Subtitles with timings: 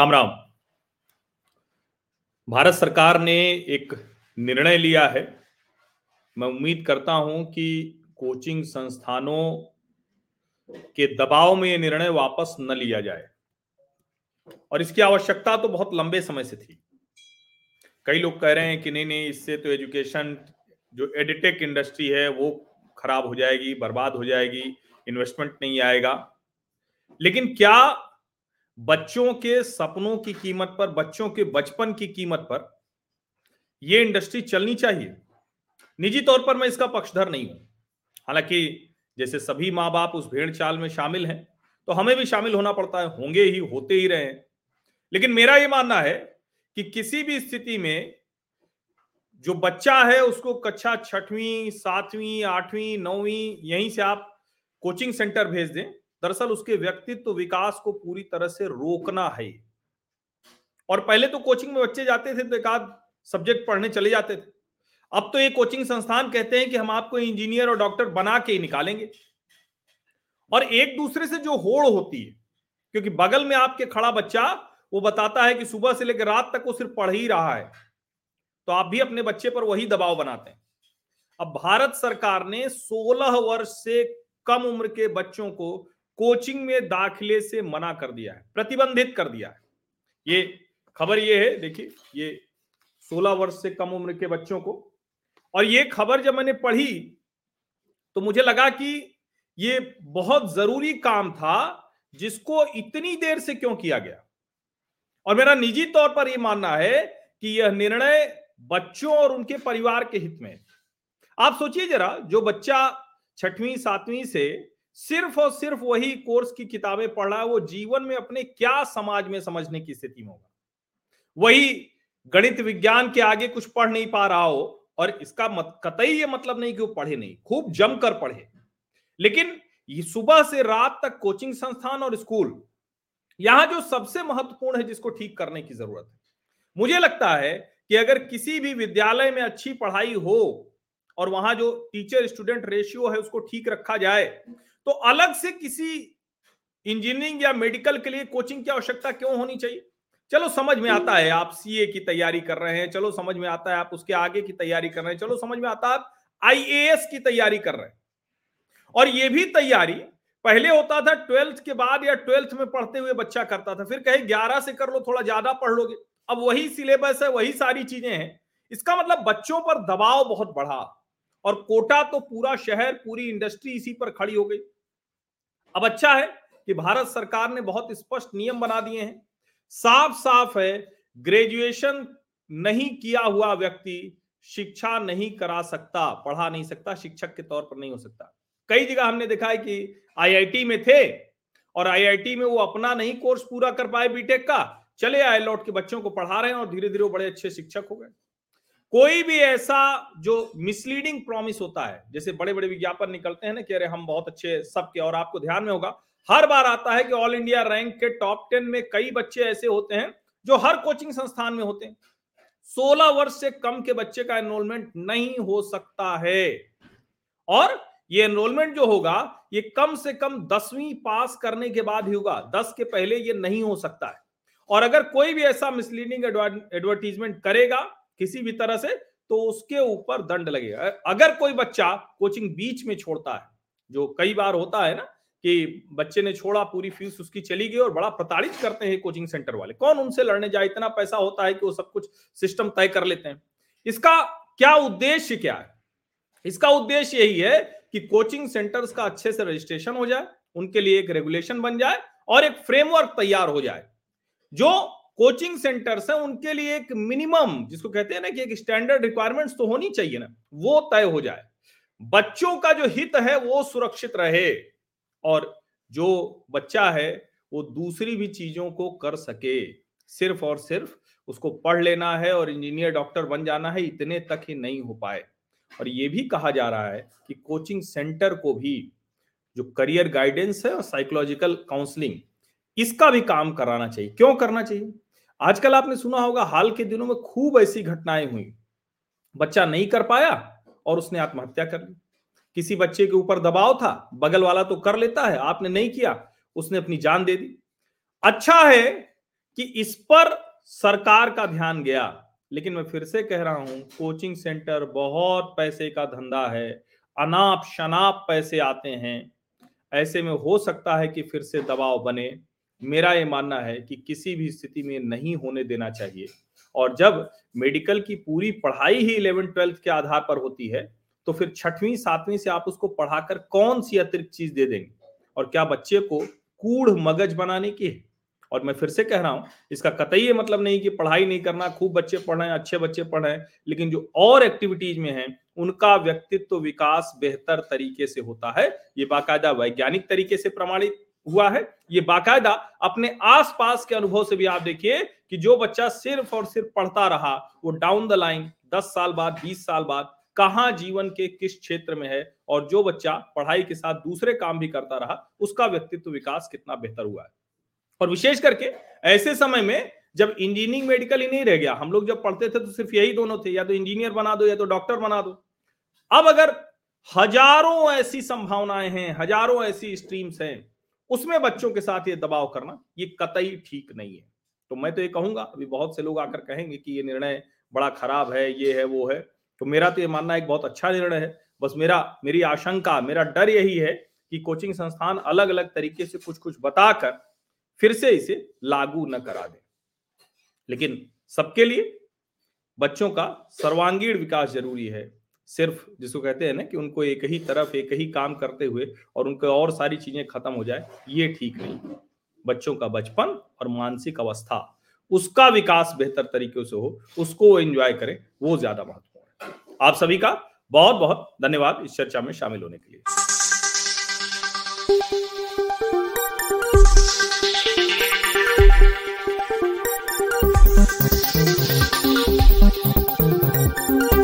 [0.00, 0.28] राम राम
[2.48, 3.92] भारत सरकार ने एक
[4.38, 5.40] निर्णय लिया है।
[6.38, 9.56] मैं उम्मीद करता हूँ कि कोचिंग संस्थानों
[10.96, 13.28] के दबाव में यह निर्णय वापस न लिया जाए।
[14.72, 16.82] और इसकी आवश्यकता तो बहुत लंबे समय से थी।
[18.06, 20.36] कई लोग कह रहे हैं कि नहीं नहीं, इससे तो एजुकेशन,
[20.94, 24.76] जो एडिटेक इंडस्ट्री है, वो खराब हो जाएगी, बर्बाद हो जाएगी,
[25.08, 26.32] इन्वेस्टमेंट नहीं आएगा।
[27.20, 28.06] लेकिन क्या
[28.80, 32.80] बच्चों के सपनों की कीमत पर, बच्चों के बचपन की कीमत पर
[33.82, 35.14] यह इंडस्ट्री चलनी चाहिए।
[35.98, 37.68] निजी तौर पर मैं इसका पक्षधर नहीं हूँ।
[38.28, 41.46] हालाँकि जैसे सभी माँ बाप उस भेड़ चाल में शामिल हैं
[41.88, 44.32] तो हमें भी शामिल होना पड़ता है, होंगे ही, होते ही रहे।
[45.12, 46.14] लेकिन मेरा यह मानना है
[46.76, 48.14] कि किसी भी स्थिति में
[49.44, 54.26] जो बच्चा है, उसको कक्षा छठवीं, सातवीं, आठवीं, नौवीं, यहीं से आप
[54.82, 55.92] कोचिंग सेंटर भेज दें
[56.22, 59.64] दरअसल उसके व्यक्तित्व विकास को पूरी तरह से रोकना है।
[60.88, 62.88] और पहले तो कोचिंग में बच्चे जाते थे तो एक आध
[63.24, 64.52] सब्जेक्ट पढ़ने चले जाते थे।
[65.12, 68.52] अब तो ये कोचिंग संस्थान कहते हैं कि हम आपको इंजीनियर और डॉक्टर बना के
[68.52, 69.10] ही निकालेंगे।
[70.52, 72.32] और एक दूसरे से जो होड़ होती है,
[72.92, 76.62] क्योंकि बगल में आपके खड़ा बच्चा, वो बताता है कि सुबह से लेकर रात तक
[76.66, 77.72] वो सिर्फ़ पढ़ ही रहा है।
[78.66, 80.62] तो आप भी अपने बच्चे पर वही दबाव बनाते हैं।
[81.40, 84.04] अब भारत सरकार ने 16 वर्ष से
[84.46, 85.88] कम उम्र के बच्चों को
[86.20, 89.60] कोचिंग में दाखिले से मना कर दिया है, प्रतिबंधित कर दिया है।
[90.26, 90.42] ये
[90.96, 92.40] खबर ये है, देखिए, ये
[93.02, 94.92] 16 वर्ष से कम उम्र के बच्चों को।
[95.54, 97.16] और ये खबर जब मैंने पढ़ी
[98.16, 99.14] तो मुझे लगा कि
[99.58, 104.24] ये बहुत ज़रूरी काम था, जिसको इतनी देर से क्यों किया गया?
[105.26, 107.02] और मेरा निजी तौर पर यह मानना है
[107.40, 110.58] कि यह निर्णय बच्चों और उनके परिवार के हित में
[111.38, 113.06] आप सोचिए जरा, जो बच्चा
[113.38, 118.02] छठवीं, सातवीं से सिर्फ़ और सिर्फ़ वही कोर्स की किताबें पढ़ रहा है वो जीवन
[118.02, 120.48] में अपने क्या समाज में समझने की स्थिति में होगा।
[121.36, 121.68] वही
[122.32, 126.26] गणित विज्ञान के आगे कुछ पढ़ नहीं पा रहा हो और इसका मत, कतई ये
[126.26, 128.48] मतलब नहीं कि वो पढ़े नहीं खूब जमकर पढ़े।
[129.20, 132.62] लेकिन ये सुबह से रात तक कोचिंग संस्थान और स्कूल
[133.40, 136.18] यहाँ जो सबसे महत्वपूर्ण है जिसको ठीक करने की ज़रूरत है।
[136.76, 137.52] मुझे लगता है
[137.90, 140.66] कि अगर किसी भी विद्यालय में अच्छी पढ़ाई हो
[141.18, 144.26] और वहाँ जो टीचर स्टूडेंट रेशियो है उसको ठीक रखा जाए
[144.86, 146.16] तो अलग से किसी
[146.86, 149.86] इंजीनियरिंग या मेडिकल के लिए कोचिंग की आवश्यकता क्यों होनी चाहिए?
[150.32, 153.48] चलो समझ में आता है, आप सीए की तैयारी कर रहे हैं, चलो समझ में
[153.48, 155.94] आता है, आप उसके आगे की तैयारी कर रहे हैं, चलो समझ में आता है,
[155.94, 157.98] आप आईएएस की तैयारी कर रहे हैं।
[158.94, 159.92] और ये भी तैयारी
[160.44, 163.98] पहले होता था ट्वेल्थ के बाद या ट्वेल्थ में पढ़ते हुए बच्चा करता था, फिर
[163.98, 165.94] कहे ग्यारह से कर लो, थोड़ा ज़्यादा पढ़ लोगे।
[166.28, 168.40] अब वही सिलेबस है, वही सारी चीज़ें हैं।
[168.72, 170.99] इसका मतलब बच्चों पर दबाव बहुत बढ़ा।
[171.44, 174.58] और कोटा तो पूरा शहर, पूरी इंडस्ट्री इसी पर खड़ी हो गई।
[175.74, 176.26] अब अच्छा है
[176.66, 179.22] कि भारत सरकार ने बहुत स्पष्ट नियम बना दिए हैं।
[179.72, 180.86] साफ़ साफ़ है
[181.18, 182.06] ग्रेजुएशन
[182.50, 187.76] नहीं किया हुआ व्यक्ति शिक्षा नहीं करा सकता, पढ़ा नहीं सकता, शिक्षक के तौर पर
[187.76, 188.32] नहीं हो सकता।
[188.68, 191.02] कई जगह हमने देखा है कि आईआईटी में थे
[191.76, 195.64] और आईआईटी में वो अपना नहीं कोर्स पूरा कर पाए बीटेक का। चले आए लौट
[195.66, 198.08] के बच्चों को पढ़ा रहे हैं और धीरे धीरे बड़े अच्छे शिक्षक हो गए।
[198.92, 203.60] कोई भी ऐसा जो मिसलीडिंग प्रॉमिस होता है, जैसे बड़े बड़े विज्ञापन निकलते हैं ना
[203.60, 205.94] कि अरे हम बहुत अच्छे सबके, और आपको ध्यान में होगा,
[206.28, 209.66] हर बार आता है कि ऑल इंडिया रैंक के टॉप टेन में कई बच्चे ऐसे
[209.66, 210.14] होते हैं,
[210.46, 211.96] जो हर कोचिंग संस्थान में होते हैं।
[212.68, 216.72] सोलह वर्ष से कम के बच्चे का एनरोलमेंट नहीं हो सकता है।
[217.48, 217.78] और
[218.10, 222.40] ये एनरोलमेंट जो होगा, ये कम से कम दसवीं पास करने के बाद ही होगा,
[222.54, 224.20] दस के पहले ये नहीं हो सकता है।
[224.70, 227.80] और अगर कोई भी ऐसा मिसलीडिंग एडवर्टीजमेंट करेगा
[228.20, 228.88] किसी भी तरह से
[229.30, 233.46] तो उसके ऊपर दंड लगेगा। अगर कोई बच्चा कोचिंग बीच में छोड़ता है,
[233.90, 235.02] जो कई बार होता है ना
[235.44, 239.28] कि बच्चे ने छोड़ा, पूरी फ़ीस उसकी चली गई और बड़ा प्रताड़ित करते हैं कोचिंग
[239.28, 240.64] सेंटर वाले, कौन उनसे लड़ने जाए?
[240.64, 243.42] इतना पैसा होता है कि वो सब कुछ सिस्टम तय कर लेते हैं।
[243.86, 244.20] इसका
[244.58, 245.68] क्या उद्देश्य क्या है?
[246.44, 247.58] इसका उद्देश्य यही है
[247.92, 250.26] कि कोचिंग सेंटर्स का अच्छे से रजिस्ट्रेशन हो जाए,
[250.56, 253.84] उनके लिए एक रेगुलेशन बन जाए और एक फ्रेमवर्क तैयार हो जाए,
[254.52, 254.70] जो
[255.20, 259.54] कोचिंग सेंटर्स है उनके लिए एक मिनिमम, जिसको कहते हैं ना कि एक स्टैंडर्ड रिक्वायरमेंट्स
[259.58, 261.42] तो होनी चाहिए ना, वो तय हो जाए।
[262.02, 264.54] बच्चों का जो हित है, वो सुरक्षित रहे
[265.24, 265.60] और
[265.92, 267.10] जो बच्चा है,
[267.52, 269.72] वो दूसरी भी चीज़ों को कर सके।
[270.06, 270.94] सिर्फ़ और सिर्फ़
[271.28, 274.94] उसको पढ़ लेना है और इंजीनियर डॉक्टर बन जाना है, इतने तक ही नहीं हो
[274.94, 275.24] पाए।
[275.72, 278.92] और ये भी कहा जा रहा है कि कोचिंग सेंटर को भी
[279.56, 282.14] जो करियर गाइडेंस है और साइकोलॉजिकल काउंसलिंग
[282.78, 284.92] इसका भी काम कराना चाहिए। क्यों करना चाहिए?
[285.40, 288.52] आजकल आपने सुना होगा, हाल के दिनों में खूब ऐसी घटनाएँ हुई।
[289.34, 291.94] बच्चा नहीं कर पाया और उसने आत्महत्या कर ली।
[292.56, 296.12] किसी बच्चे के ऊपर दबाव था, बगल वाला तो कर लेता है, आपने नहीं किया,
[296.56, 297.56] उसने अपनी जान दे दी।
[298.22, 298.90] अच्छा है
[299.58, 304.36] कि इस पर सरकार का ध्यान गया, लेकिन मैं फिर से कह रहा हूँ, कोचिंग
[304.36, 306.70] सेंटर बहुत पैसे का धंधा है
[307.16, 309.32] अनाप शनाप पैसे आते हैं।
[309.92, 312.28] ऐसे में हो सकता है कि फिर से दबाव बने।
[312.82, 316.26] मेरा ये मानना है कि किसी भी स्थिति में नहीं होने देना चाहिए।
[316.74, 320.82] और जब मेडिकल की पूरी पढ़ाई ही इलेवन, ट्वेल्थ के आधार पर होती है
[321.26, 324.90] तो फिर छठवीं, सातवीं से आप उसको पढ़ाकर कौन सी अतिरिक्त चीज़ दे देंगे?
[325.36, 326.18] और क्या बच्चे को
[326.62, 328.02] कूढ़ मगज बनाने की है?
[328.52, 331.40] और मैं फिर से कह रहा हूँ, इसका कतई ये मतलब नहीं कि पढ़ाई नहीं
[331.40, 333.26] करना, खूब बच्चे पढ़ अच्छे बच्चे पढ़
[333.68, 338.66] लेकिन जो और एक्टिविटीज़ में हैं, उनका व्यक्तित्व विकास बेहतर तरीके से होता है।
[338.98, 340.94] ये बाकायदा वैज्ञानिक तरीके से प्रमाणित
[341.26, 342.50] हुआ है। ये बाकायदा
[342.82, 347.06] अपने आसपास के अनुभव से भी आप देखिए कि जो बच्चा सिर्फ़ और सिर्फ़ पढ़ता
[347.08, 347.34] रहा,
[347.64, 351.94] वो डाउन द लाइन दस साल बाद, बीस साल बाद, कहा जीवन के किस क्षेत्र
[351.94, 356.10] में है और जो बच्चा पढ़ाई के साथ दूसरे काम भी करता रहा, उसका व्यक्तित्व
[356.10, 357.28] विकास कितना बेहतर हुआ है।
[358.00, 358.72] और विशेष करके
[359.08, 362.58] ऐसे समय में जब इंजीनियरिंग मेडिकल ही नहीं रह गया, हम लोग जब पढ़ते थे
[362.58, 365.30] तो सिर्फ़ यही दोनों थे, या तो इंजीनियर बना दो या तो डॉक्टर बना दो।
[366.10, 366.54] अब अगर
[367.08, 370.70] हज़ारों ऐसी संभावनाएँ हैं, हज़ारों ऐसी स्ट्रीम्स हैं
[371.10, 374.32] उसमें बच्चों के साथ ये दबाव करना, ये कतई ठीक नहीं है।
[374.70, 377.42] तो मैं तो ये कहूँगा, अभी बहुत से लोग आकर कहेंगे कि ये निर्णय
[377.72, 379.20] बड़ा खराब है, ये है, वो है।
[379.58, 383.22] तो मेरा तो ये मानना एक बहुत अच्छा निर्णय है। बस मेरा, मेरी आशंका, मेरा
[383.22, 383.92] डर यही है
[384.30, 387.10] कि कोचिंग संस्थान अलग अलग तरीके से कुछ कुछ बताकर
[387.80, 389.60] फिर से इसे लागू न करा दे।
[390.68, 392.00] लेकिन सबके लिए
[392.78, 395.19] बच्चों का सर्वांगीण विकास ज़रूरी है।
[395.50, 398.86] सिर्फ़ जिसको कहते हैं ना कि उनको एक ही तरफ़, एक ही काम करते हुए
[399.16, 401.94] और उनको और सारी चीज़ें खत्म हो जाए, ये ठीक नहीं।
[402.44, 403.28] बच्चों का बचपन
[403.60, 404.76] और मानसिक अवस्था,
[405.10, 409.52] उसका विकास बेहतर तरीके से हो, उसको एंजॉय करें, वो ज़्यादा महत्वपूर्ण है।
[409.82, 410.30] आप सभी का
[410.72, 413.02] बहुत बहुत धन्यवाद इस चर्चा में शामिल होने के लिए।